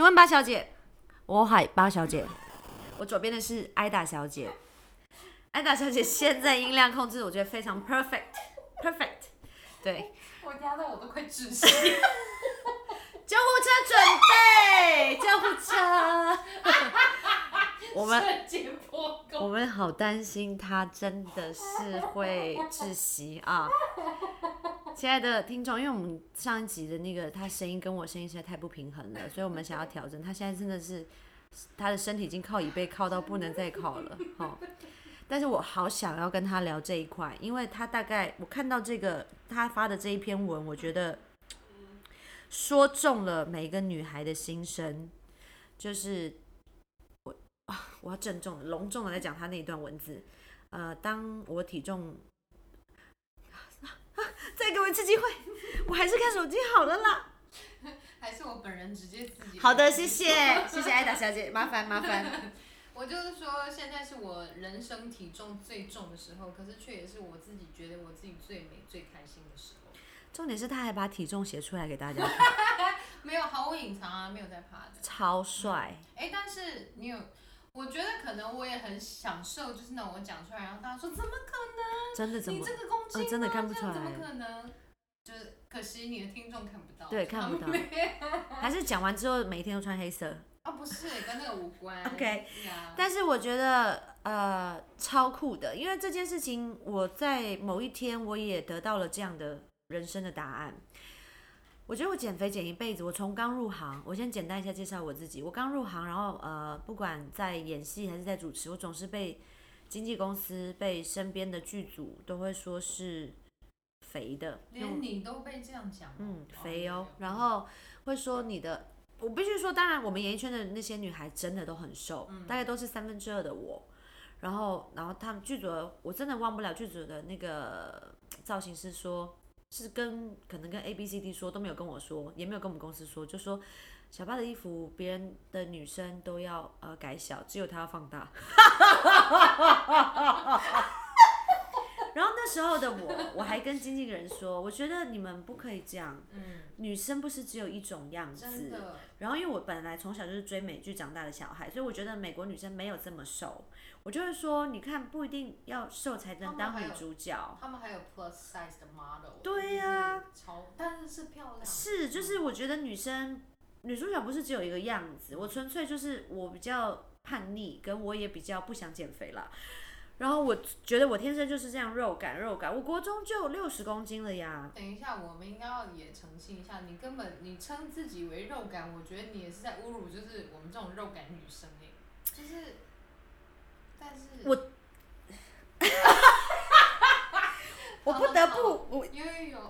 [0.00, 0.72] 请问八小姐，
[1.26, 2.24] 我海八小姐，
[2.96, 4.50] 我左边的是艾达小姐。
[5.50, 9.28] 艾达小姐现在音量控制，我觉得非常 perfect，perfect。
[9.82, 10.10] 对，
[10.42, 11.66] 我压到我都快窒息。
[13.26, 13.94] 救护车准
[14.30, 16.38] 备，救护车。
[17.92, 18.24] 我们
[18.90, 19.48] 我。
[19.48, 23.68] 们好担心他真的是会窒息啊！
[25.00, 30.20] 亲爱的听众，因为我们上一集的那个他声音跟我声音实在太不平衡了，所以我们想要调整。
[30.20, 31.06] 他现在真的是
[31.74, 34.58] 他的身体已经靠椅背靠到不能再靠了，哈。
[35.26, 41.18] 但是我好想要跟他聊这一块，因为他大概我看到这个他发的这一篇文，我觉得
[42.50, 45.08] 说中了每一个女孩的心声，
[45.78, 46.30] 就是
[47.22, 50.22] 我啊，我要郑重、隆重的来讲他那一段文字。
[50.68, 52.14] 呃，当我体重，
[54.70, 55.24] 再给我一次机会，
[55.88, 57.26] 我还是看手机好了啦。
[58.20, 59.58] 还是我本人直接自己。
[59.58, 60.26] 好的，谢谢，
[60.68, 62.52] 谢谢艾达小姐， 麻烦麻烦。
[62.94, 69.90] 我就是说，现在是我人生体重最重的时候，可是却也是我自己觉得我自己最美、最开心的时候。
[70.32, 74.92] 重点是他还把体重写出来给大家看，没有毫无隐藏啊，没有在怕的。
[75.02, 75.96] 超帅。
[76.14, 77.18] 哎、但是你有，
[77.72, 82.16] 我觉得可能我也很享受，就是那种我讲出来，然后大家说怎么可能？
[82.16, 82.76] 真的怎么你这？
[82.76, 84.72] 个公斤、呃真的看不出来怎么可能？
[85.22, 87.68] 就是可惜你的听众看不到，对看不到
[88.60, 90.34] 还是讲完之后每天都穿黑色？
[90.62, 92.02] 啊，不是跟那个无关。
[92.12, 100.74] OK 呀，但是我觉得呃超酷的，因为这件事情我在某一天我也得到了这样的人生的答案。
[101.90, 105.42] 我觉得我减肥减一辈子，我从刚入行，我先简单一下介绍我自己。
[105.42, 109.40] 我刚入行，然后呃，不管在演戏还是在主持，我总是被
[109.88, 113.34] 经纪公司、被身边的剧组都会说是
[114.06, 117.66] 肥的，连你都被这样讲哦，嗯，肥哦，然后
[118.04, 118.86] 会说你的，
[119.18, 123.82] 我必须说，当然我们演艺圈的那些女孩真的都很瘦，嗯大概都是三分之二的我，
[124.38, 129.39] 然后然后他们剧组的，我真的忘不了剧组的那个造型师说，
[129.70, 133.60] 是跟可能跟 A B C D 说都没有跟我说，也没有跟我们公司说，就说
[134.10, 138.28] 小八的衣服别人的女生都要呃改小，只有他要放大。
[142.14, 148.44] 然后那时候的我，我还跟经纪人说，我觉得你们不可以这样，嗯，女生不是只有一种样子。
[148.44, 153.64] 真的，然后因为我本来从小就是追美剧长大的小孩，所以我觉得美国女生没有这么瘦。
[154.02, 157.58] 我就会说，你看不一定要瘦才能当女主角。
[157.60, 160.24] 他们还有 plus size 的 model，对呀
[160.76, 163.42] 但是是漂亮，是，就是我觉得女生
[163.82, 169.50] 女主角不是只有一个样子，我纯粹就是我比较叛逆，跟我也比较不想减肥啦。
[170.20, 170.54] 然后我
[170.84, 174.70] 觉得我天生就是这样肉感肉感，我国中就有六十公斤了呀。
[174.74, 181.88] 等一下，我们应该要也澄清一下，你根本你称自己为肉感，我觉得你也是在侮辱，就是我们这种肉感女生哎，
[182.24, 182.74] 就是，
[183.98, 184.54] 但是我
[188.02, 189.06] 我不得不，我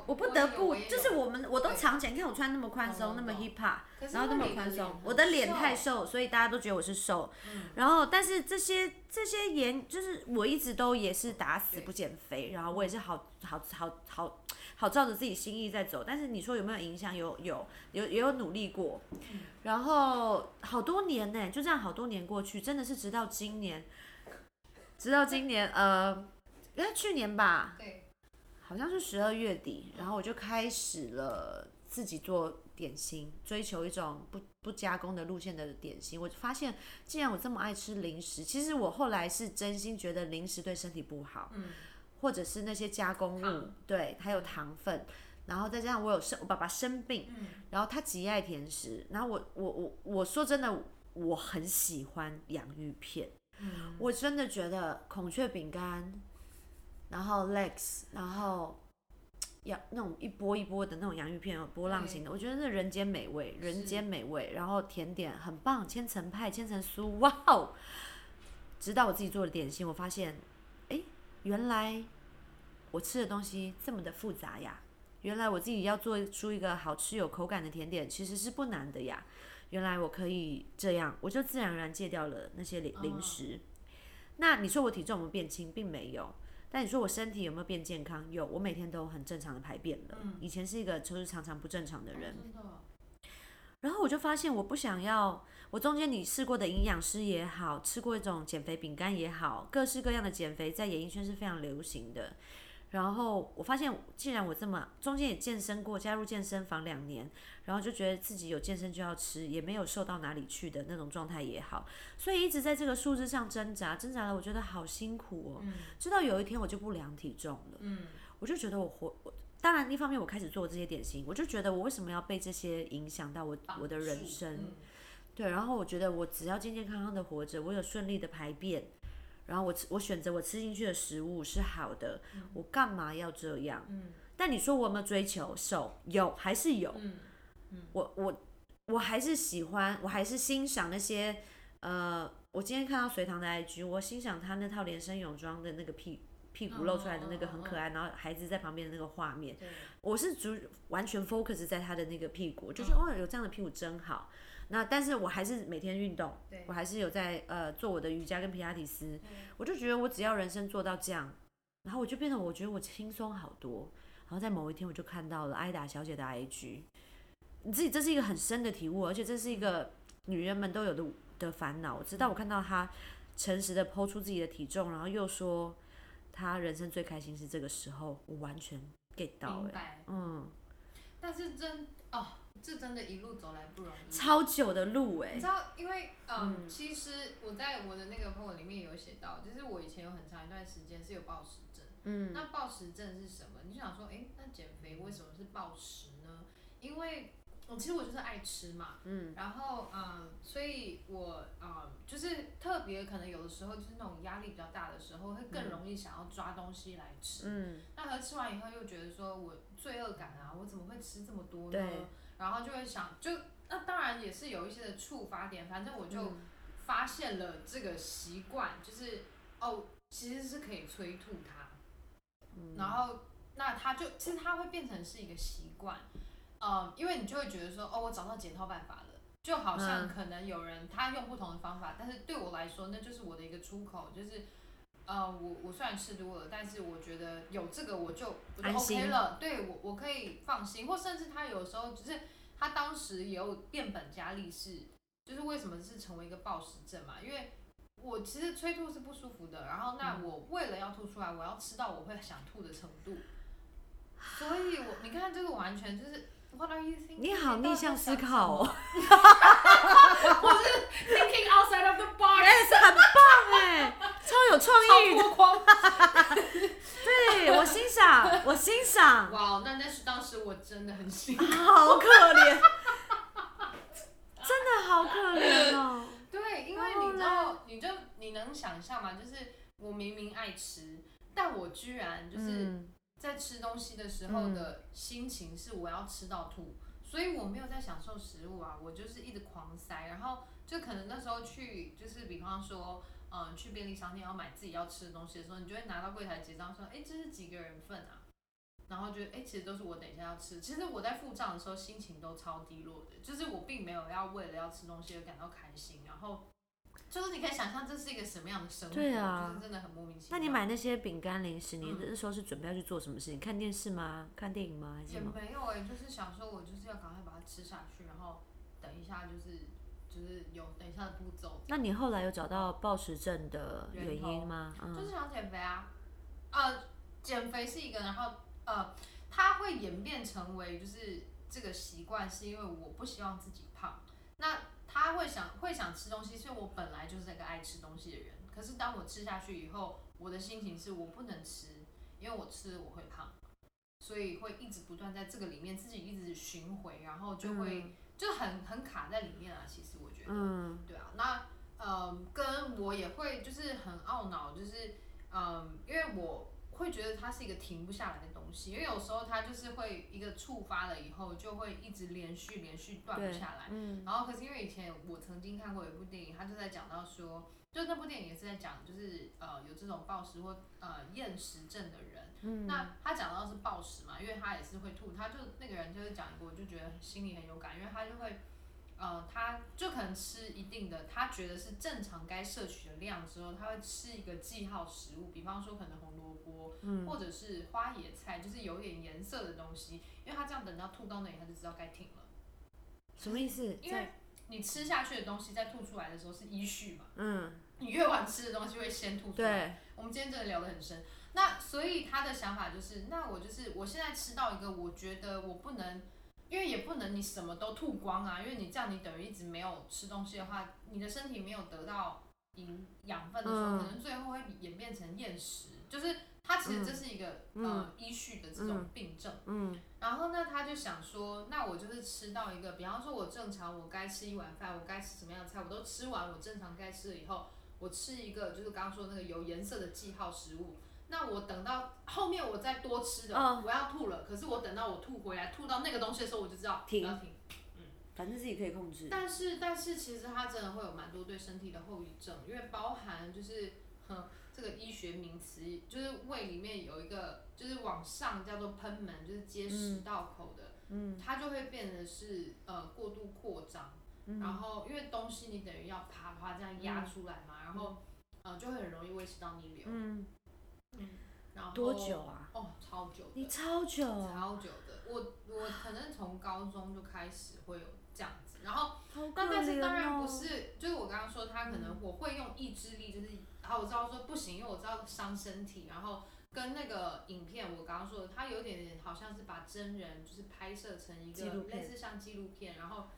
[0.07, 3.79] 我不得不，就是我们我都对常见，你看我穿那么宽松，那么 hip hop，
[4.13, 7.29] 然后那么宽松，我的脸太瘦，所以大家都觉得我是瘦。
[7.53, 7.65] 嗯。
[7.75, 14.41] 然后，但是这些这些盐，就是我一直都也是打死不减肥，然后我也是好好好好
[14.77, 16.05] 好照着自己心意在走。
[16.07, 17.15] 但是你说有没有影响？
[17.15, 19.01] 有有有也有努力过，
[19.65, 23.85] 然后好多年呢，就这样好多年过去，真的是直到今年，
[24.97, 26.25] 直到今年呃，
[26.77, 28.00] 哎去年吧，对，
[28.71, 36.21] 好像是十二月底，然后我就开始了自己做点心，追求一种不不加工的路线的点心。
[36.21, 36.73] 我就发现，
[37.05, 41.65] 既然我这么爱吃零食，其实我后来是真心觉得零食对身体不好，嗯，
[42.21, 45.05] 或者是那些加工物，对，还有糖分。
[45.47, 50.85] 然后再加上我有生，我爸爸生病，嗯然后他极爱甜食，然后我我我我说真的，
[51.15, 56.13] 我很喜欢洋芋片，嗯，我真的觉得孔雀饼干，
[57.11, 58.81] 然后 Lex，然后
[59.65, 64.53] 洋那种一波一波的那种洋芋片，波浪形的，我觉得是人间美味，人间美味。
[64.55, 67.75] 然后甜点很棒，千层派、千层酥，哇哦！
[68.79, 70.41] 直到我自己做的点心，我发现，
[70.89, 71.01] 哎，
[71.43, 72.03] 原来
[72.93, 74.81] 我吃的东西这么的复杂呀！
[75.23, 79.23] 原来我自己要做出一个好吃有口感的甜点，其实是不难的呀。
[79.69, 83.61] 原来我可以这样，我就自然而然戒掉了那些零零食。
[84.39, 86.33] 那你说我体重有没有变轻，并没有。
[86.71, 88.25] 但你说我身体有没有变健康？
[88.31, 90.19] 有，我每天都很正常的排便了。
[90.41, 92.37] 以前是一个就是常常不正常的人，
[93.81, 102.37] 然后我就发现我不想要，我中间你试过的营养师也好，吃过一种减肥饼干也好，各式各样的减肥在演艺圈是非常流行的。
[102.91, 107.31] 然后我发现，既然我这么中间也健身过，加入健身房两年，
[107.65, 111.87] 然后就觉得自己有健身就要吃，也没有瘦到哪里去的那种状态也好，
[112.19, 115.65] 所以一直在这个数字上挣扎，挣扎了，我觉得好辛苦哦。
[115.99, 118.09] 直到有一天我就不量体重了，嗯，
[118.41, 124.55] 我就觉得我活，我当然一方面我开始做这些点心，我就觉得我为什么要被这些影响到我我的人生？
[124.57, 124.73] 嗯
[125.33, 128.85] 对，然后我觉得我只要健健康康的活着，我有顺利的排便，
[129.51, 132.23] 然后我吃我选择我吃进去的食物是好的，
[132.55, 133.85] 我干嘛要这样？
[133.91, 136.01] 嗯但你说我有没有追求瘦？
[136.07, 136.95] 有，还是有。
[136.97, 138.43] 嗯我我
[138.87, 141.43] 我还是喜欢，我还是欣赏那些
[141.81, 149.69] 呃，我今天看到隋唐的 IG，我欣赏他那套连身泳装的那个屁屁股露出来的那个很可爱，然后孩子在旁边的那个画面，对，
[150.01, 150.57] 我是主
[150.89, 154.31] 完全 focus 在他的那个屁股，就觉得哦有这样的屁股真好。
[154.73, 159.21] 那但是我还是每天运动对，我还是有在呃做我的瑜伽跟皮拉提斯，
[159.57, 161.35] 我就觉得我只要人生做到这样，
[161.83, 163.91] 然后我就变得我觉得我轻松好多。
[164.29, 166.83] 然后在某一天我就看到了艾达小姐的 IG，
[167.65, 169.91] 你自己这是一个很深的体悟，而且这是一个
[170.27, 171.05] 女人们都有的
[171.37, 172.01] 的烦恼。
[172.05, 172.89] 直到我看到她
[173.37, 175.75] 诚实的剖出自己的体重，然后又说
[176.33, 178.81] 她人生最开心是这个时候，我完全
[179.17, 180.05] get 到哎、明白。
[180.07, 180.49] 嗯，
[181.21, 182.25] 但是真哦，
[182.63, 184.13] 这真的一路走来不容易。
[184.13, 191.85] 超久的路哎、你知道，因为嗯，嗯其实我在我的那个朋友里面有写到，就是我以前有很长一段时间是有暴食症。
[192.05, 193.61] 嗯那暴食症是什么？
[193.65, 196.45] 你就想说，哎、那减肥为什么是暴食呢？
[196.81, 197.33] 因为
[197.67, 207.45] 我其实我就是爱吃嘛，嗯，然后嗯，所以我嗯，就是特别可能有的时候就是那种压力比较大的时候，会更容易想要抓东西来吃。
[207.47, 212.07] 嗯，那和吃完以后又觉得说我罪恶感啊，我怎么会吃这么多呢对？
[212.41, 213.31] 然后就会想，就
[213.69, 216.41] 那当然也是有一些的触发点，反正我就嗯。
[216.83, 219.23] 发现了这个习惯，就是
[219.61, 221.69] 哦，其实是可以催吐它，
[222.57, 222.75] 嗯。
[222.77, 223.21] 然后
[223.55, 226.01] 那它就其实它会变成是一个习惯，
[226.61, 229.05] 嗯，因为你就会觉得说，哦，我找到解套办法了。
[229.43, 230.09] 就好像嗯。
[230.09, 234.47] 可能有人他用不同的方法，但是对我来说，那就是我的一个出口，就是
[235.11, 242.21] 呃，我我虽然吃多了，但是我觉得有这个我就我就 OK 了，对我我可以放心，或甚至他有时候只是
[242.57, 244.87] 他当时也有变本加厉是，
[245.25, 247.15] 就是为什么是成为一个暴食症嘛？
[247.21, 247.51] 因为
[247.97, 253.17] 我其实催吐是不舒服的，然后那嗯我为了要吐出来，我要吃到我会想吐的程度，
[254.39, 257.19] 所以我你看这个完全就是 What are you thinking？
[257.19, 258.75] 你好逆向思考哦
[261.09, 262.47] ，，thinking outside of the box，哎，
[262.81, 263.03] 很棒
[263.61, 263.97] 哎，
[264.27, 264.87] 超有创意。
[267.03, 271.45] 对我欣赏，我欣赏，哇，那但是当时我真的很辛苦。
[271.45, 272.61] 好可怜，
[274.43, 276.05] 真的好可怜哦。
[276.31, 277.89] 对，因为你知道，你就
[278.19, 279.13] 你能想象吗？
[279.13, 281.03] 就是我明明爱吃，
[281.35, 293.03] 但我居然就是嗯在吃东西的时候的心情是我要吃到吐，所以我没有在享受食物啊，我就是一直狂塞，然后就可能那时候去就是比方说。
[293.33, 298.27] 嗯，去便利商店要买自己要吃的东西的时候，你就会拿到柜台结账，说：“哎、这是几个人份啊？”
[298.89, 300.61] 然后觉得，哎、其实都是我等一下要吃。
[300.61, 306.01] 其实我在付账的时候心情都超低落的，就是我并没有要为了要吃东西而感到开心。
[306.05, 306.49] 然后，
[307.09, 310.31] 就是你可以想象这是一个什么样的生活，对啊就是真的很莫名其妙。
[310.33, 313.39] 那你买那些饼干零食，你嗯那时候是准备要去做什么事情？
[313.39, 314.29] 看电视吗？
[314.35, 314.97] 看电影吗？
[314.99, 315.21] 还是也？
[315.21, 318.43] 没有哎、就是想说我就是要赶快把它吃下去，然后
[318.81, 319.69] 等一下就是
[320.11, 321.61] 就是有等一下的步骤。
[321.69, 324.75] 那你后来有找到暴食症的原因吗？
[324.83, 325.93] 嗯，就是想减肥啊，
[326.51, 326.85] 呃，
[327.23, 328.35] 减肥是一个，然后
[328.67, 328.95] 呃，
[329.31, 334.01] 它会演变成为就是这个习惯，是因为我不希望自己胖。
[334.39, 338.35] 那他会想会想吃东西，是因为我本来就是那个爱吃东西的人。
[338.53, 341.87] 可是当我吃下去以后，我的心情是我不能吃，
[342.19, 343.33] 因为我吃了我会胖，
[344.01, 349.63] 所以会一直不断在这个里面自己一直巡回，然后就会、就很很卡在里面啊。
[349.67, 351.47] 其实我觉得，嗯对啊，那
[351.79, 354.97] 呃，跟我也会就是很懊恼，就是
[355.33, 363.69] 嗯，因为我会觉得它是一个停不下来的东西，因为有时候它就是会一个触发了以后，就会一直连续连续断不下来。
[363.71, 378.41] 嗯然后可是因为以前我曾经看过一部电影，它就在讲到说，就那部电影也是在讲，就是呃有这种暴食或呃厌食症的人，嗯，那他讲到是暴食嘛，因为他也是会吐，他就那个人就是讲一个，我就觉得心里很有感，因为他就会，
[378.99, 392.23] 呃，他就可能吃一定的他觉得是正常该摄取的量之后，他会吃一个记号食物，比方说可能红萝卜，嗯或者是花野菜，就是有点颜色的东西，因为他这样等到吐到那里，他就知道该停了。
[393.17, 393.79] 什么意思？
[393.81, 394.09] 因为
[394.51, 399.59] 你吃下去的东西在吐出来的时候是依序嘛，嗯，你越晚吃的东西会先吐出来。
[399.59, 401.05] 对，我们今天真的聊得很深。
[401.33, 406.03] 那所以他的想法就是，那我就是我现在吃到一个，我觉得我不能，
[406.49, 419.33] 因为也不能你什么都吐光啊，因为你这样你等于一直没有吃东西的话，你的身体没有得到营养分的时候，嗯可能最后会演变成厌食，就是它其实这是一个、呃依序的这种病症。
[419.47, 430.77] 嗯然后呢，他就想说，那我就是吃到一个，比方说，我正常我该吃一碗饭，我该吃什么样的菜，我都吃完，我正常该吃了以后，我吃一个就是刚刚说那个有颜色的记号食物。
[431.09, 437.31] 那我等到后面我再多吃的，嗯我要吐了，可是我等到我吐回来，吐到那个东西的时候，我就知道停要停。
[438.21, 439.09] 反正自己可以控制。
[439.11, 443.73] 但是但是其实它真的会有蛮多对身体的后遗症，因为包含就是
[444.09, 451.19] 哼这个医学名词，就是胃里面有一个就是往上叫做喷门，就是接食道口的，嗯。
[451.19, 453.95] 它就会变得是呃过度扩张，
[454.27, 454.39] 嗯。
[454.39, 458.03] 然后因为东西你等于要啪啪这样压出来嘛，然后
[458.43, 460.27] 呃就会很容易胃食道逆流，嗯，
[461.55, 462.51] 然后多久啊？
[462.53, 465.15] 哦，超久的，你超久，超久的，我
[465.49, 468.97] 我可能从高中就开始会有这样子，然后。
[469.13, 483.09] 好可那但是当然不是，就是我刚刚说他可能我会用意志力，就是啊我知道说不行，因为我知道伤身体，然后跟那个影片我刚刚说的，他有点点好像是把真人就是拍摄成一个类似像纪录片，然后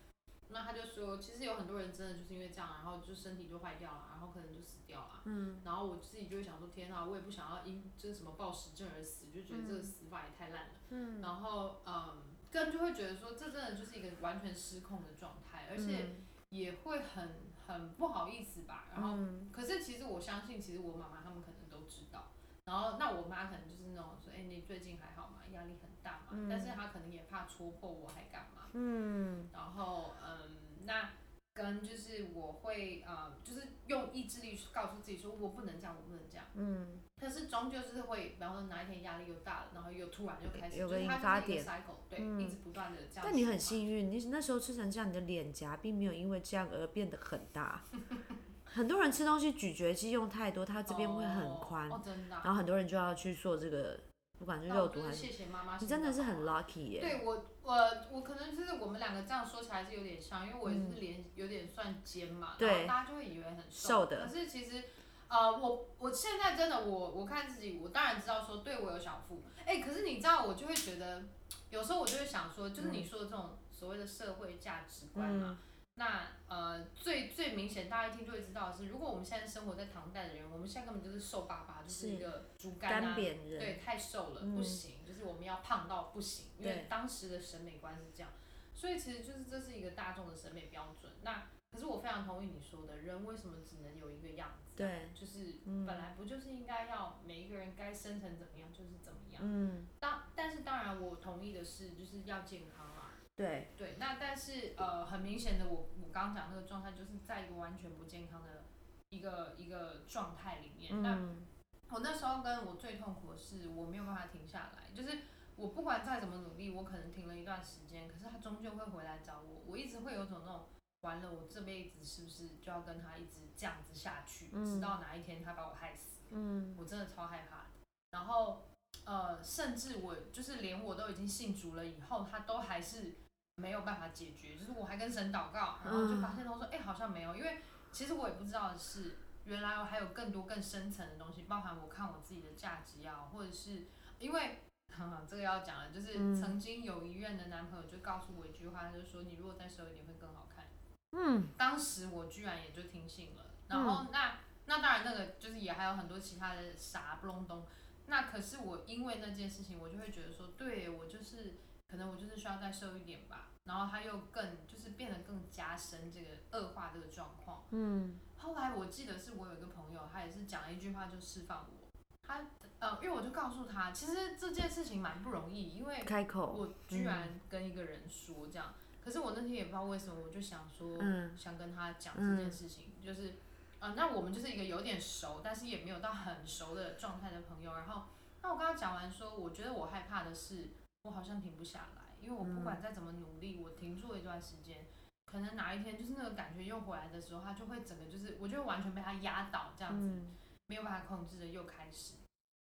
[0.52, 5.22] 那他就说其实有很多人真的就是因为这样，然后就身体就坏掉了，然后可能就死掉了。
[5.24, 10.74] 嗯，然后我自己就会想说，天啊，我也不想要因就是什么暴食症而死，就觉得这个死法也太烂了。
[10.90, 16.04] 嗯，然后嗯，更就会觉得说，这真的就是一个完全失控的状态，而且。
[16.04, 18.84] 嗯也会很很不好意思吧。
[18.92, 22.31] 然后，嗯可是其实我相信，其实我妈妈他们可能都知道。
[22.64, 25.38] 然后，那我妈可能就是那种说，哎、你最近还好吗？
[25.52, 26.28] 压力很大嘛。
[26.30, 28.68] 嗯但是她可能也怕戳破我，还干嘛？
[28.74, 31.10] 嗯然后，嗯，那
[31.54, 36.46] 跟就是我会呃，就是用意志力告诉自己说，我不能这样，我不能这样。
[36.54, 43.22] 嗯，可是终究是会，比方说哪一天压力又大了，然后又突然又开始，有个就是它引发就是一个点 cycle，对，嗯一直不断的这样。
[43.24, 47.82] 但你很幸运，你那时候吃成这样，你的脸颊并没有因为这样而变得很大。
[48.74, 51.88] 很多人吃东西咀嚼肌用太多，它这边会很宽，
[52.28, 54.00] 然后很多人就要去做这个，
[54.38, 57.00] 不管是肉毒还是，谢谢妈妈，你真的是很 lucky 耶。
[57.00, 64.06] 对我，我我可能就是我们两个这样说起来是有点像，因为我也是脸有点算尖嘛，然后大家就会以为很瘦。
[64.06, 64.26] 的。
[64.26, 64.84] 可是其实，
[65.28, 71.24] 呃，我我现在真的我我看自己，我当然知道说对我有小腹，哎、可是你知道我就会觉得，
[71.68, 75.58] 有时候我就会想说，就是你说的这种所谓的社会价值观嘛。
[75.60, 88.32] 嗯那呃，最最明显，大家一听就会知道的是，如果我们现在生活在唐代的人，我们现在根本就是瘦巴巴，就是一个竹竿啊，人，对，太瘦了、嗯不行，就是我们要胖到不行，因为当时的审美观是这样，
[88.74, 91.12] 所以其实就是这是一个大众的审美标准。
[91.22, 94.76] 那可是我非常同意你说的，人为什么只能有一个样子、啊？
[94.76, 99.42] 对，就是嗯本来不就是应该要每一个人该生成怎么样就是怎么样。
[99.44, 103.11] 嗯，当但是当然我同意的是，就是要健康啦。
[103.36, 108.64] 对，对，那但是呃，很明显的我，我刚刚讲那个状态，就是在一个完全不健康的
[109.10, 111.02] 一个一个状态里面。
[111.02, 111.46] 那嗯
[111.90, 115.24] 我那时候跟我最痛苦的是，我没有办法停下来，就是
[115.56, 119.62] 我不管再怎么努力，我可能停了一段时间，可是他终究会回来找我。
[119.66, 120.68] 我一直会有种那种，
[121.02, 126.22] 完了，我这辈子是不是就要跟他一直这样子下去，嗯直到哪一天他把我害死？
[126.30, 127.70] 嗯我真的超害怕的。
[128.12, 128.62] 然后
[129.04, 133.16] 呃，甚至我就是连我都已经信主了以后，他都还是
[133.62, 134.56] 没有办法解决。
[134.56, 143.86] 就是我还跟神祷告，然后就发现他说，哎、好像没有，因为其实我也不知道的是，原来我还有更多更深层的东西，包含我看我自己的价值啊，或者是
[144.18, 144.58] 因为。
[144.94, 150.66] 哈 这个要讲了，就是嗯曾经有一任的男朋友就告诉我一句话，他就说你如果再瘦一点会更好看。
[151.12, 157.66] 嗯当时我居然也就听信了，然后那、那当然那个就是也还有很多其他的傻不隆咚，
[158.04, 161.54] 那可是我因为那件事情，我就会觉得说，对我就是
[161.88, 167.64] 可能我就是需要再瘦一点吧，然后他又更就是变得更加深这个恶化这个状况。
[167.70, 168.18] 嗯。
[168.36, 171.88] 后来我记得是我有一个朋友，他也是讲了一句话就释放我，
[172.26, 172.44] 他
[172.80, 183.34] 呃，因为我就告诉他，其实这件事情蛮不容易，因为开口，我居然跟一个人说这样，可是我那天也不知道为什么，我就想说，嗯想跟他讲这件事情，就是，
[183.78, 187.72] 呃，那我们就是一个有点熟，但是也没有到很熟的状态的朋友。
[187.74, 188.06] 然后，
[188.42, 190.70] 那我跟他讲完说，我觉得我害怕的是，
[191.02, 194.86] 我好像停不下来，因为我不管再怎么努力，我停住了一段时间，
[195.26, 200.06] 可能哪一天就是那个感觉又回来的时候，他就会整个就是，我就完全被他压倒这样子。
[200.08, 200.36] 嗯
[200.68, 202.14] 没有办法控制的又开始。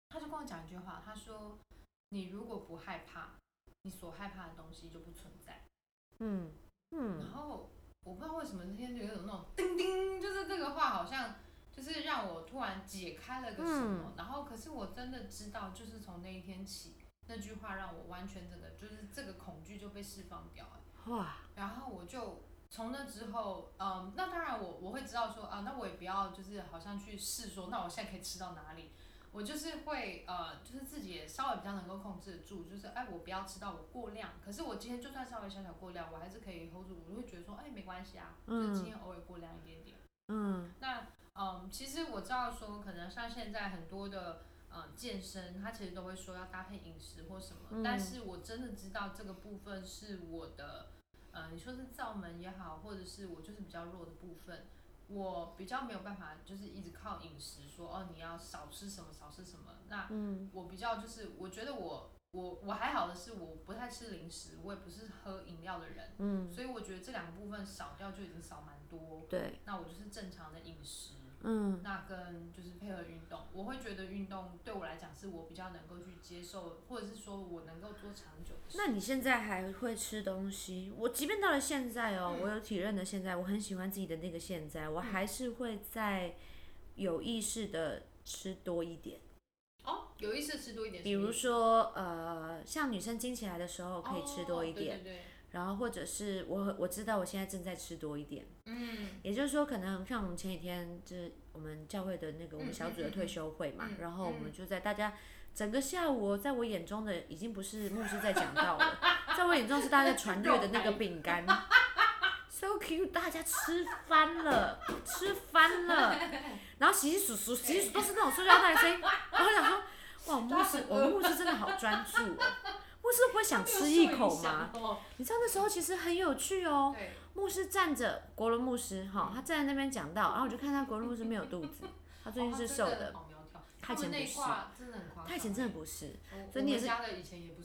[0.09, 1.59] 他就跟我讲一句话，他说
[2.09, 3.35] ：“你如果不害怕，
[3.83, 5.61] 你所害怕的东西就不存在。
[6.19, 6.51] 嗯
[6.91, 7.69] 嗯然后
[8.03, 11.35] 我不知道为什么那天就有种那种叮叮，就是这个话好像
[11.71, 16.95] 就是让我突然解开了个什么，然后可是我真的知道，就是从那一天起，
[17.27, 21.13] 那句话让我完全真的就是这个恐惧就被释放掉了。
[21.13, 21.37] 哇！
[21.55, 28.91] 然后我就从那之后，嗯，那当然我我会知道说啊，那我也不要就是好像去试说，那我现在可以吃到哪里？
[29.31, 34.29] 我就是会呃，就是自己也稍微比较能够控制得住，就是哎，我不要吃到我过量。
[34.45, 39.97] 可是我今天就算稍微小小过量，我还是可以 hold 住，我会觉得说，哎，没关系啊，就是今天偶尔过量一点点。
[40.27, 40.71] 嗯。
[40.79, 50.93] 那嗯，其实我知道说，可能像现在很多的嗯健身，他其实都会说要搭配饮食或什么，但是我真的知道这个部分是我的，
[51.31, 54.65] 呃，你说是造门也好，或者是我就是比较弱的部分。
[55.09, 59.75] 我比较没有办法，就是一直靠饮食说哦，你要少吃什么少吃什么。
[59.89, 60.09] 那
[60.53, 66.11] 我比较就是，我觉得我我我还好的是，我不太吃零食，我也不是喝饮料的人。
[66.19, 69.27] 嗯，所以我觉得这两个部分少掉就已经少蛮多。
[69.29, 71.15] 对，那我就是正常的饮食。
[71.45, 78.75] 嗯，那跟就是配合运动，我会觉得运动对我来讲是我比较能够去接受，或者是说我能够做长久的。
[78.75, 80.93] 那你现在还会吃东西？
[80.97, 86.35] 我即便到了现在哦，我有体认的现在，我很喜欢自己的那个现在，我还是会在
[86.95, 89.19] 有意识的吃多一点。
[89.83, 91.03] 哦，有意识吃多一点。
[91.03, 95.03] 比如说呃，像女生经起来的时候可以吃多一点。
[95.03, 95.23] 对对对。
[95.53, 105.13] 然后或者是我我知道我现在正在吃多一点，嗯，也就是说可能像我们前几天就是我们教会的那个我们小组的退休会嘛，然后我们就在大家
[105.53, 108.97] 整个下午，在我眼中的已经不是牧师在讲道了，
[109.37, 111.45] 在我眼中是大家传阅的那个饼干
[112.49, 116.17] ，so cute，大家吃翻了，吃翻了，
[116.79, 119.83] 然后洗洗数数，洗洗数都是那种塑料袋声音，我想说，
[120.33, 122.37] 哇，牧师，我们牧师真的好专注哦。
[123.13, 124.71] 牧师不会想吃一口吗？
[125.17, 126.95] 你知道那时候其实很有趣哦。
[127.35, 131.83] 牧师站着，国伦牧师哈，他站在那边讲道，然后我就看他国伦牧师没有肚子，
[132.23, 133.13] 他最近是瘦的。
[133.85, 134.39] 他以前不是，
[135.27, 136.15] 他以前真的不是，
[136.51, 136.87] 所以你也是，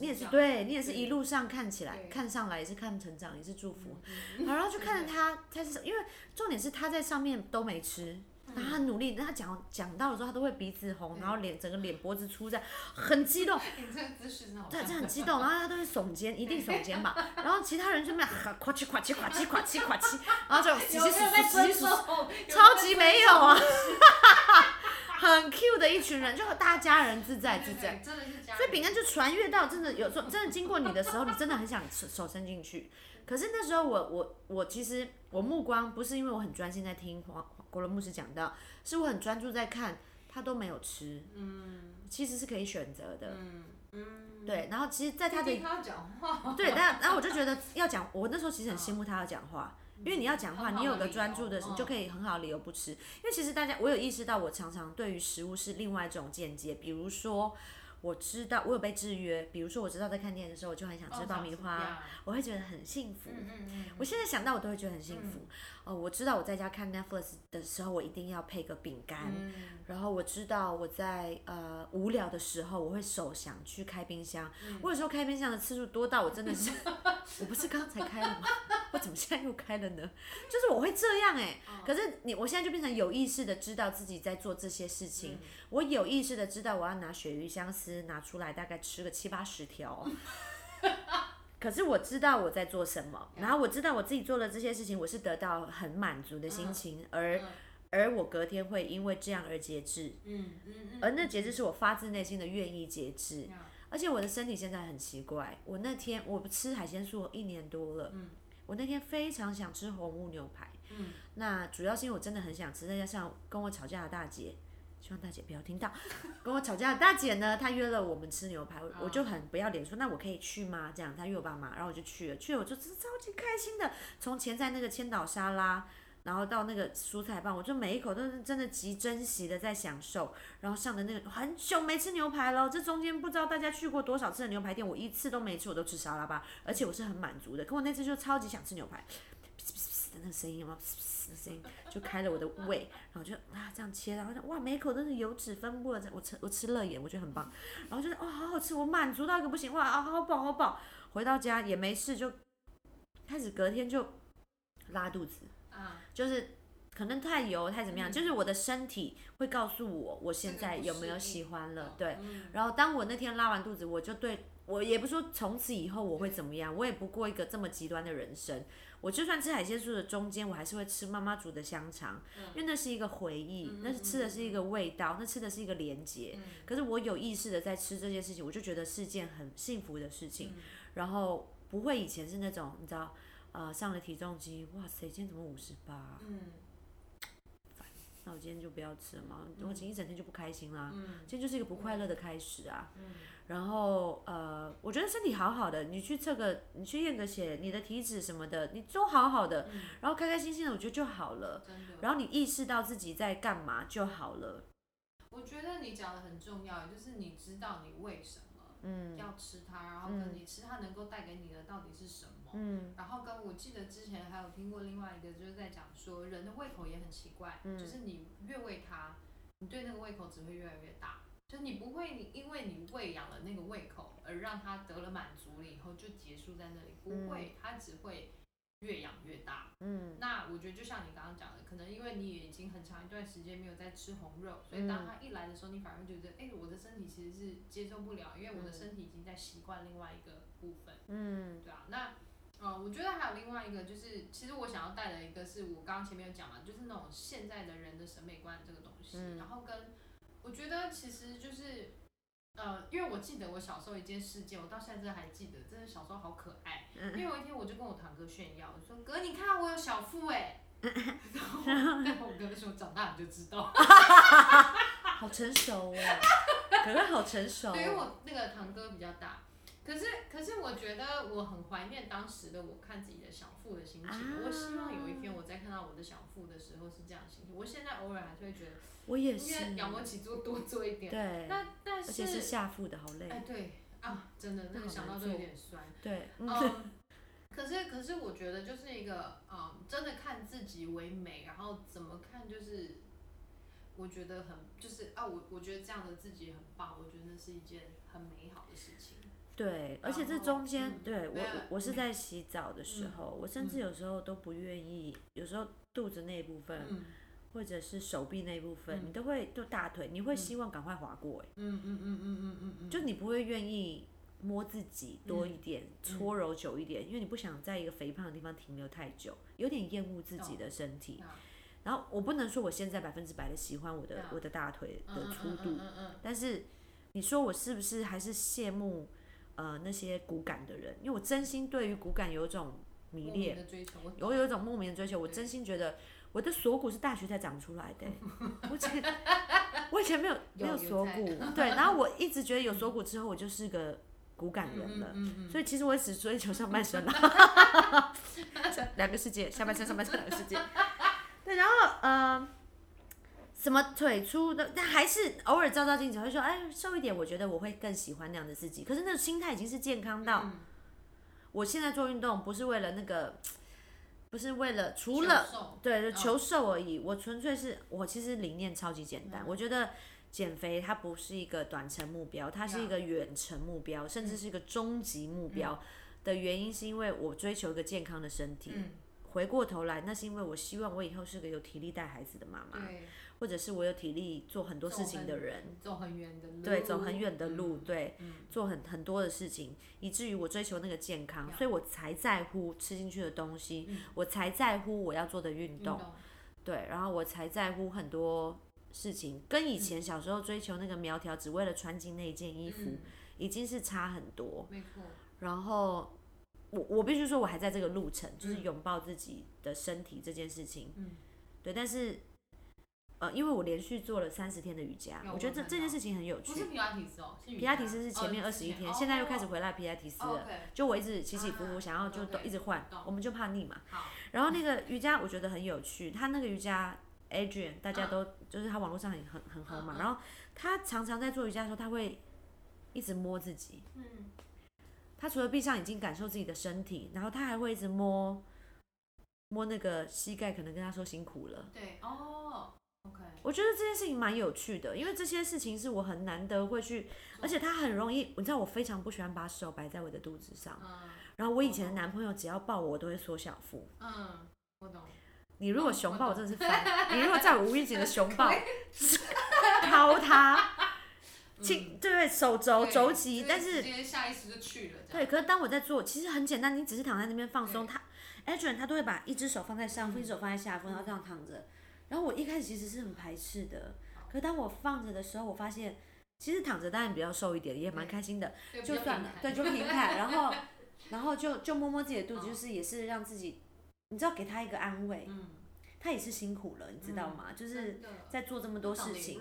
[0.01, 3.97] 你也是对，你也是一路上看起来看上来也是看成长，也是祝福。
[4.45, 8.21] 然后就看着他，他是因为重点是他在上面都没吃。
[8.55, 13.61] 然后他努力，他讲讲到的时候，他都会鼻子红，然后脸整个脸脖子粗，这样很激动。
[13.77, 14.69] 你这个姿势真好。
[14.71, 17.17] 对，这很激动，然后他都会耸肩，一定耸肩吧。
[17.37, 21.85] 然后其他人就那样，夸起夸起夸起夸起夸起，然后就洗洗洗洗洗，
[22.49, 23.57] 超级没有啊，
[25.19, 27.97] 很 Q 的一群人，就大家人自在自在。
[27.97, 32.91] 真的是所以饼干就传阅到，真的有时候真的经过你的时候，你真的很想手伸进去。
[33.27, 37.45] 可是那时候我我我其实我目光不是因为我很专心在听黄。
[37.71, 45.53] 国伦牧师讲到，是我很专注在看，他都没有吃，嗯，其实是可以选择的，嗯嗯，对，然后其实，在他的
[46.57, 57.57] 对，但然后我就觉得要讲，我那时候其实很羡慕他要讲话，因为你要讲话，你有个专注的，你就可以很好理由不吃，因为其实大家，我有意识到，我常常对于食物是另外一种见解，比如说。
[58.01, 63.29] 我知道我有被制约，比如说我知道在看电影的时候，我就很想吃爆米花，我会觉得很幸福。
[63.97, 65.41] 我现在想到我都会觉得很幸福。
[65.89, 69.33] 哦，我知道我在家看 Netflix 的时候，我一定要配个饼干。
[69.87, 74.53] 然后我知道我在呃无聊的时候，我会手想去开冰箱。
[74.83, 76.71] 我有时候开冰箱的次数多到我真的是，
[77.41, 78.47] 我不是刚才开了吗？
[78.93, 80.11] 我怎么现在又开了呢？
[80.51, 81.59] 就是我会这样哎。
[81.87, 85.39] 可是你我现在就变成有意识的知道自己在做这些事情。
[85.71, 90.07] 我有意识的知道我要拿鳕鱼香丝拿出来，大概吃个七八十条。
[91.61, 97.41] 可是我知道我在做什么，然后我知道我自己做了这些事情，我是得到很满足的心情，而
[97.91, 100.13] 而我隔天会因为这样而节制。
[100.25, 100.99] 嗯嗯嗯。
[101.01, 103.49] 而那节制是我发自内心的愿意节制，
[103.89, 105.59] 而且我的身体现在很奇怪。
[105.65, 108.13] 我那天我吃海鲜素一年多了，
[108.67, 110.71] 我那天非常想吃红木牛排。
[110.91, 111.07] 嗯。
[111.35, 114.55] 那主要是因为我真的很想吃，再加上跟我吵架的大姐。
[115.01, 115.91] 希望大姐不要听到，
[116.43, 120.93] 跟我吵架的大姐呢，她约了我们吃牛排，我就很不要脸说，那我可以去吗？
[120.95, 125.89] 这样，她约我爸妈，然后我就去了，去了我就真超级开心的，从前在那个千岛沙拉，
[126.25, 140.77] 然后到那个蔬菜棒，我就每一口都是真的极珍惜的在享受，然后上的那个很久没吃牛排了，这中间不知道大家去过多少次的牛排店，我一次都没吃，我都吃沙拉吧，而且我是很满足的，可我那次就超级想吃牛排，的那个声音吗？
[141.37, 147.51] 声音就开了我的胃，然后就啊这样切，然后就哇每一口都是油脂分布的，我吃我吃乐眼，我觉得很棒，
[147.89, 150.81] 然后就是哇好好吃，我满足到一个不行，哇啊好饱好饱，
[151.13, 152.33] 回到家也没事，就
[153.27, 154.07] 开始隔天就
[154.89, 156.57] 拉肚子，啊，就是
[156.95, 162.19] 可能太油太怎么样，就是我的身体会告诉我我现在有没有喜欢了，对，
[162.53, 168.65] 然后当我那天拉完肚子，我就对我也不说从此以后我会怎么样，我也不过一个这么极端的人生。
[169.01, 172.21] 我就算吃海鲜素的中间，我还是会吃妈妈煮的香肠，
[172.55, 176.37] 因为那是一个回忆，那是吃的是一个味道，那吃的是一个连接。
[176.67, 180.53] 可是我有意识的在吃这件事情，我就觉得是件很幸福的事情，
[180.95, 183.15] 然后不会以前是那种你知道，
[183.53, 186.19] 呃，上了体重机，哇塞，今天怎么五十八？
[188.29, 190.93] 那我今天就不要吃了嘛，我今天一整天就不开心啦。
[191.27, 192.93] 今天就是一个不快乐的开始啊。
[193.47, 199.71] 然后呃，我觉得身体好好的，你去测个，你去验个血，你的体脂什么的，你都好好的，
[200.03, 201.65] 然后开开心心的，我觉得就好了。
[202.03, 204.65] 然后你意识到自己在干嘛就好了。
[205.31, 208.45] 我觉得你讲的很重要，就是你知道你为什么
[209.17, 212.51] 要吃它，然后跟你吃它能够带给你的到底是什么。
[212.55, 219.17] 嗯，然后跟我记得之前还有听过另外一个，就是在讲说人的胃口也很奇怪，就是你越喂它，
[219.59, 228.33] 你对那个胃口只会越来越大，就你不会你因为你喂养了那个胃口而让它得了满足了以后就结束在那里，不会，它只会
[228.81, 229.73] 越养越大。
[229.81, 240.95] 嗯，那我觉得就像你刚刚讲的，可能因为你已经很长一段时间没有在吃红肉，所以当它一来的时候，你反而觉得，哎，我的身体其实是接受不了，因为我的身体已经在习惯另外一个部分。
[241.09, 242.15] 嗯，对啊，那。
[242.61, 249.95] 嗯，我觉得还有另外一个，就是其实我想要带的一个，是我刚刚前面有讲嘛，就是那种现在的人的审美观这个东西，然后跟
[250.43, 251.93] 我觉得其实就是，
[252.59, 256.89] 呃，因为我记得我小时候一件事件，我到现在还记得，真的小时候好可爱。
[256.95, 263.71] 因为有一天我就跟我堂哥炫耀，我说哥，你看我有小腹哎， 然后然后我哥说长大你就知道，
[265.19, 265.95] 好成熟哦，
[266.85, 267.71] 哥哥好成熟。
[267.75, 269.39] 对于我那个堂哥比较大。
[269.89, 274.45] 可是，可是我觉得我很怀念当时的我看自己的小腹的心情。
[274.45, 277.57] 我希望有一天我再看到我的小腹的时候是这样心情。
[277.57, 278.73] 我现在偶尔还是会觉得，
[279.07, 281.11] 我也是仰卧起坐多做一点。
[281.11, 281.47] 对。
[281.49, 282.11] 那但是。
[282.11, 283.31] 而且是下腹的好累。
[283.31, 283.73] 哎，对
[284.03, 285.83] 啊，真的，那个想到都有点酸。
[286.03, 286.29] 对。
[286.39, 286.93] 嗯。
[287.51, 293.01] 可是，可是我觉得就是一个，嗯，真的看自己为美，然后怎么看就是，
[293.97, 299.17] 我觉得很就是啊，我我觉得这样的自己很棒，我觉得那是一件很美好的事情。
[299.59, 301.41] 对，而且这中间，对我
[301.71, 306.87] 我是在洗澡的时候，我甚至有时候都不愿意，有时候肚子那一部分，
[307.53, 314.05] 或者是手臂那一部分，你都会就大腿，你会希望赶快划过，哎，嗯嗯嗯嗯嗯嗯就你不会愿意
[314.43, 321.21] 摸自己多一点，搓揉久一点，因为你不想在一个肥胖的地方停留太久，有点厌恶自己的身体。
[321.83, 325.77] 然后我不能说我现在百分之百的喜欢我的我的大腿的粗度，
[326.23, 326.67] 但是
[327.13, 329.09] 你说我是不是还是羡慕？
[329.59, 332.79] 呃，那些骨感的人，因为我真心对于骨感有一种
[333.11, 333.67] 迷恋，
[334.19, 335.19] 有有一种莫名的追求。
[335.19, 335.97] 我真心觉得
[336.31, 338.07] 我的锁骨是大学才长出来的，
[338.71, 339.03] 我以前
[339.91, 344.01] 我以前没有没有锁骨， 对，然后我一直觉得有锁骨之后我就是个
[344.37, 345.13] 骨感人了，
[345.51, 348.13] 所以其实我只追求上半身了，
[348.95, 350.57] 两个世界，下半身上半身两个世界，
[351.45, 352.49] 对，然后呃。
[353.59, 358.85] 什么腿粗的，但还是偶尔照照镜子会说，哎，瘦一点，我觉得我会更喜欢那样的自己。
[358.85, 360.49] 可是那个心态已经是健康到，
[361.51, 363.41] 我现在做运动不是为了那个，
[364.31, 367.01] 不是为了除了对求瘦而已。
[367.01, 369.91] 我纯粹是我其实理念超级简单，我觉得
[370.31, 375.83] 减肥它不是一个短程目标，它是一个远程目标，甚至是一个终极目标。
[376.23, 378.73] 的原因是因为我追求一个健康的身体。
[379.31, 382.89] 回过头来，那是因为我希望我以后是个有体力带孩子的妈妈。
[383.39, 388.17] 或者是我有体力做很多事情的人，走很远的路，对，走很远的路，对，
[388.51, 396.01] 做很很多的事情，以至于我追求那个健康，所以我才在乎吃进去的东西，我才在乎我要做的运动，
[396.65, 402.91] 对，然后我才在乎很多事情，跟以前小时候追求那个苗条，只为了穿进那一件衣服，
[403.37, 404.67] 已经是差很多。
[404.69, 405.03] 没错。
[405.39, 406.19] 然后
[406.71, 411.13] 我我必须说，我还在这个路程，就是拥抱自己的身体这件事情，嗯，
[411.63, 412.19] 对，但是。
[413.21, 416.53] 呃，因为我连续做了三十天的瑜伽，我觉得这这件事情很有趣。
[416.53, 420.47] 不是皮拉提斯哦，皮拉提斯是前面二十一天，现在又开始回来皮拉提斯了。
[420.73, 423.81] 就我一直起起伏伏，想要就都一直换，我们就怕腻嘛。
[424.31, 426.97] 然后那个瑜伽我觉得很有趣，他那个瑜伽
[427.31, 429.97] Adrian 大家都就是他网络上很很很红嘛。
[429.99, 430.21] 然后
[430.55, 432.21] 他常常在做瑜伽的时候，他会
[432.93, 433.83] 一直摸自己。
[433.95, 434.05] 嗯。
[435.17, 438.41] 他除了闭上眼睛感受自己的身体，然后他还会一直摸
[439.49, 441.69] 摸那个膝盖，可能跟他说辛苦了。
[441.75, 442.75] 对哦。
[443.43, 447.09] 我觉得这件事情蛮有趣的，因为这些事情是我很难得会去，
[447.41, 450.79] 而且他很容易，你知道我非常不喜欢把手摆在我的肚子上。
[450.83, 451.09] 嗯。
[451.37, 453.89] 然后我以前的男朋友只要抱我，我都会缩小腹。
[454.01, 454.47] 嗯，
[454.81, 455.01] 我懂。
[455.59, 457.17] 你如果熊抱，我真的是烦。
[457.17, 458.53] 你如果在我无意间的熊抱，
[459.83, 460.73] 掏他，
[461.63, 468.03] 轻对对手肘肘击，就是但是直接下意识就去了，对，可是当我在做，其实很简单，你只是躺在那边放松，他
[468.47, 471.67] Adrian 他都会把一只手放在上腹，嗯一只手放在下腹，然后这样躺着。
[472.09, 473.95] 然后我一开始其实是很排斥的，
[474.29, 475.97] 可是当我放着的时候，我发现
[476.39, 480.55] 其实躺着当然比较瘦一点，也蛮开心的，就算了，对，就平坦，然后
[481.11, 483.61] 然后就就摸摸自己的肚子，就是也是让自己，
[484.11, 485.47] 你知道给他一个安慰，嗯，
[486.01, 487.53] 他也是辛苦了，你知道吗？
[487.57, 489.41] 就是在做这么多事情，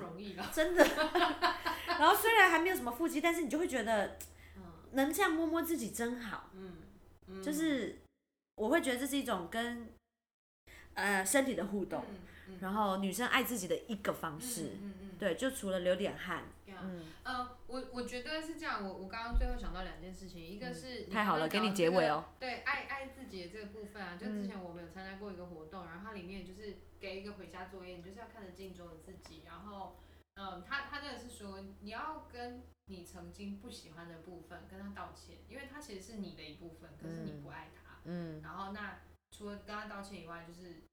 [0.54, 0.86] 真的。
[1.88, 4.18] 然后虽然还没有什么腹肌，但是你就会觉得
[4.56, 6.52] 嗯能这样摸摸自己真好。
[6.54, 6.74] 嗯
[7.28, 8.00] 嗯，就是
[8.56, 9.90] 我会觉得这是一种跟
[10.94, 12.58] 呃身体的互动，嗯嗯。
[12.62, 14.78] 然后女生爱自己的一个方式。
[14.82, 17.04] 嗯嗯对，就除了流点汗，嗯。
[17.68, 22.24] 我我觉得是这样，我我刚刚最后想到两件事情，一个是你太好了，给你结尾哦。
[22.40, 24.42] 对，爱爱自己的这个部分啊，就嗯。
[24.42, 29.98] 之前我们有参加过一个活动，然后它里面就是给一个回家作业，你就是要看着镜中的自己，然后，
[30.36, 38.40] 嗯，他他那个是说你要跟你曾经不喜欢的部分跟他道歉，因为他其实是你的一部分，可是你不爱他，嗯。
[38.44, 39.00] 然后那
[39.32, 40.84] 除了跟他道歉以外，就是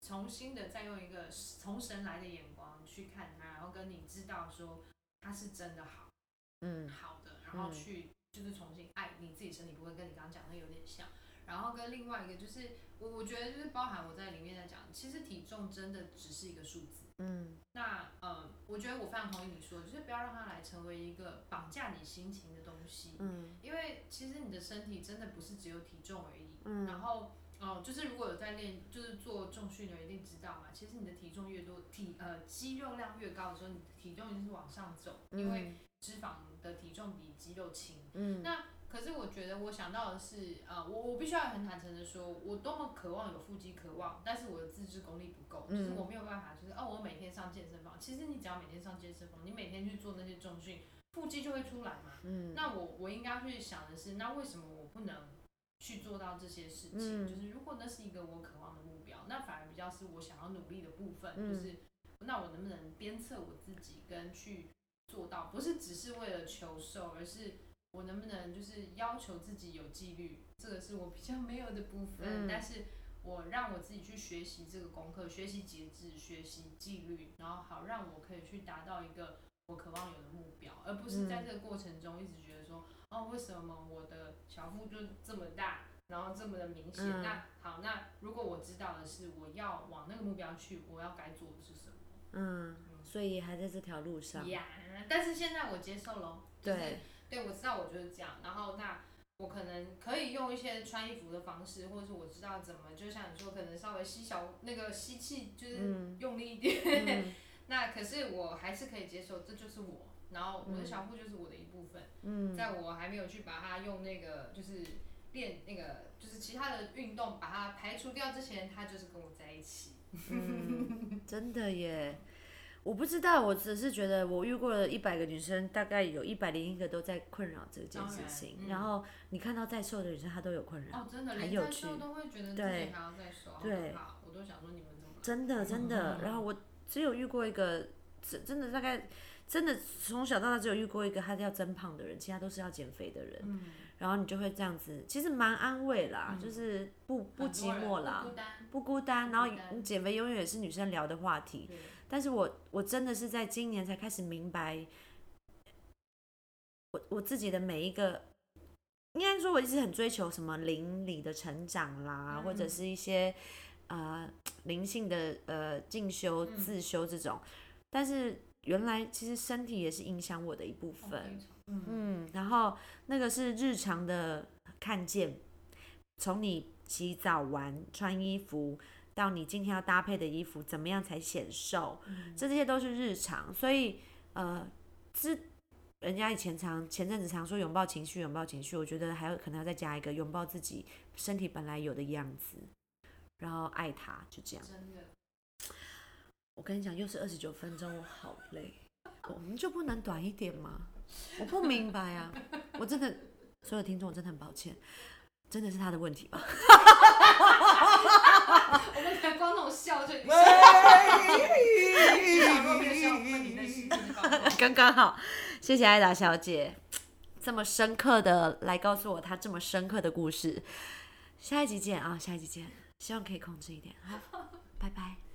[0.00, 4.86] 重新的再用一个从神来的眼光去看他，然后跟你知道说
[5.20, 6.08] 他是真的好。
[6.60, 11.08] 嗯好的，然后嗯去就是重新爱你自己身体部分，跟你刚刚讲的有点像。
[11.46, 17.06] 然后跟另外一个就是我我觉得就是包含我在里面在讲，其实体重真的只是一个数字。
[17.18, 26.58] 嗯那呃，我觉得我非常同意你说，就是不要让它来成为一个绑架你心情的东西，嗯因为其实你的身体真的不是只有体重而已。
[26.64, 37.96] 嗯然后哦、就是如果有在练，就是做重训的人一定知道嘛，其实你的体重越多，体呃肌肉量越高的时候，你的体重一定是往上走，因为脂肪的体重比肌肉轻。
[38.14, 47.96] 嗯那可是我觉得我想到的是，呃，我我必须要很坦诚的说，我多么渴望有腹肌，渴望，但是我的自制功力不够，就是嗯我没有办法，就是哦，我每天上健身房。
[48.00, 52.20] 其实你只要每天上健身房，你每天去做那些重训，腹肌就会出来嘛。
[52.22, 55.14] 嗯那我我应该去想的是，那为什么我不能
[55.78, 56.98] 去做到这些事情？
[56.98, 57.34] 嗯。
[57.34, 61.54] 就是如果那是一个我渴望的目标，那反而比较是我想要努力的部分，嗯。
[61.54, 61.76] 就是
[62.20, 64.70] 那我能不能鞭策我自己跟去
[65.06, 67.54] 做到，不是只是为了求瘦，而是
[67.92, 72.48] 我能不能就是要求自己有纪律，这个是我比较没有的部分，嗯。
[72.48, 72.84] 但是
[73.22, 87.04] 我让我自己去学习这个功课，学习节制，学习纪律，然后好让我可以去达到一个我渴望有的目标，而不是在这个过程中一直觉得说，哦，为什么我的小腹就这么大，然后这么的明显？
[87.04, 91.94] 嗯那好，那如果我知道的是我要往那个目标去，我要该做的是什么？
[92.32, 94.46] 嗯，所以还在这条路上。
[94.48, 94.64] 呀
[95.08, 99.00] 但是现在我接受喽，就是对，对，我知道我就是这样，然后那
[99.38, 106.82] 我可能可以用一些穿衣服的方式，或者是我知道怎么，就像你说，可能稍微吸小那个吸气，就是嗯用力一点。
[107.06, 107.34] 嗯
[107.68, 114.84] 那可是我还是可以接受，这就是我，然后我的小腹就是我的一部分，嗯在我还没有去把它用那个就是
[115.32, 119.92] 练那个就是其他的运动把它排除掉之前，它就是跟我在一起。
[120.30, 122.18] 嗯，真的耶。
[122.84, 128.56] 我不知道，我只是觉得我遇过了一百个女生，大概有一百零一个都在困扰这件事情。
[128.60, 130.98] 嗯然后你看到再瘦的女生，她都有困扰。
[130.98, 133.92] 哦，真的，很有趣都会觉得自己对还要再瘦，对
[134.26, 135.14] 我都想说你们怎么？
[135.20, 136.16] 真的真的。
[136.16, 136.56] 嗯然后我
[136.88, 137.88] 只有遇过一个，
[138.22, 139.06] 真真的大概
[139.48, 143.40] 真的从小到大只有遇过一个他要增胖的人，其他都是要减肥的人。
[143.44, 143.60] 嗯，
[143.96, 148.26] 然后你就会这样子，其实蛮安慰啦，嗯就是不不寂寞啦
[148.70, 149.30] 不，孤单。
[149.30, 149.48] 然后
[149.82, 151.64] 减肥永远也是女生聊的话题。
[151.66, 154.86] 对，但是我我真的是在今年才开始明白，
[156.90, 158.22] 我我自己的每一个，
[159.14, 163.34] 应该说我一直很追求什么灵里的成长啦，嗯或者是一些
[163.86, 164.30] 呃
[164.64, 167.40] 灵性的呃进修、嗯自修这种，
[167.90, 171.38] 但是原来其实身体也是影响我的一部分。
[171.66, 172.76] 嗯嗯，然后
[173.06, 174.46] 那个是日常的
[174.78, 175.38] 看见，
[176.18, 178.78] 从你洗澡完穿衣服，
[179.14, 183.52] 到你今天要搭配的衣服怎么样才显瘦，嗯这些都是日常。
[183.54, 184.00] 所以
[184.34, 184.70] 呃，
[185.14, 185.38] 之
[186.00, 192.56] 人家以前常前阵子常说拥抱情绪，拥抱情绪，我觉得还有可能要再加一个拥抱自己身体本来有的样子，
[193.38, 194.64] 然后爱它，就这样。
[194.64, 195.04] 真的，
[196.58, 198.74] 我跟你讲，又是二十九分钟，我好累。
[199.28, 200.72] 我们就不能短一点吗？
[201.38, 202.32] 我不明白啊！
[202.80, 203.14] 我真的，
[203.62, 204.76] 所有听众，我真的很抱歉，
[205.48, 206.42] 真的是他的问题吧？
[208.96, 210.20] 我们可能光那种笑就笑，
[212.64, 215.16] 问你内心真的告诉我刚刚好，
[215.60, 216.74] 谢谢艾达小姐
[217.40, 220.62] 这么深刻的来告诉我她这么深刻的故事。
[221.38, 222.66] 下一集见啊，下一集见，
[222.98, 224.18] 希望可以控制一点，好，
[224.78, 225.27] 拜拜。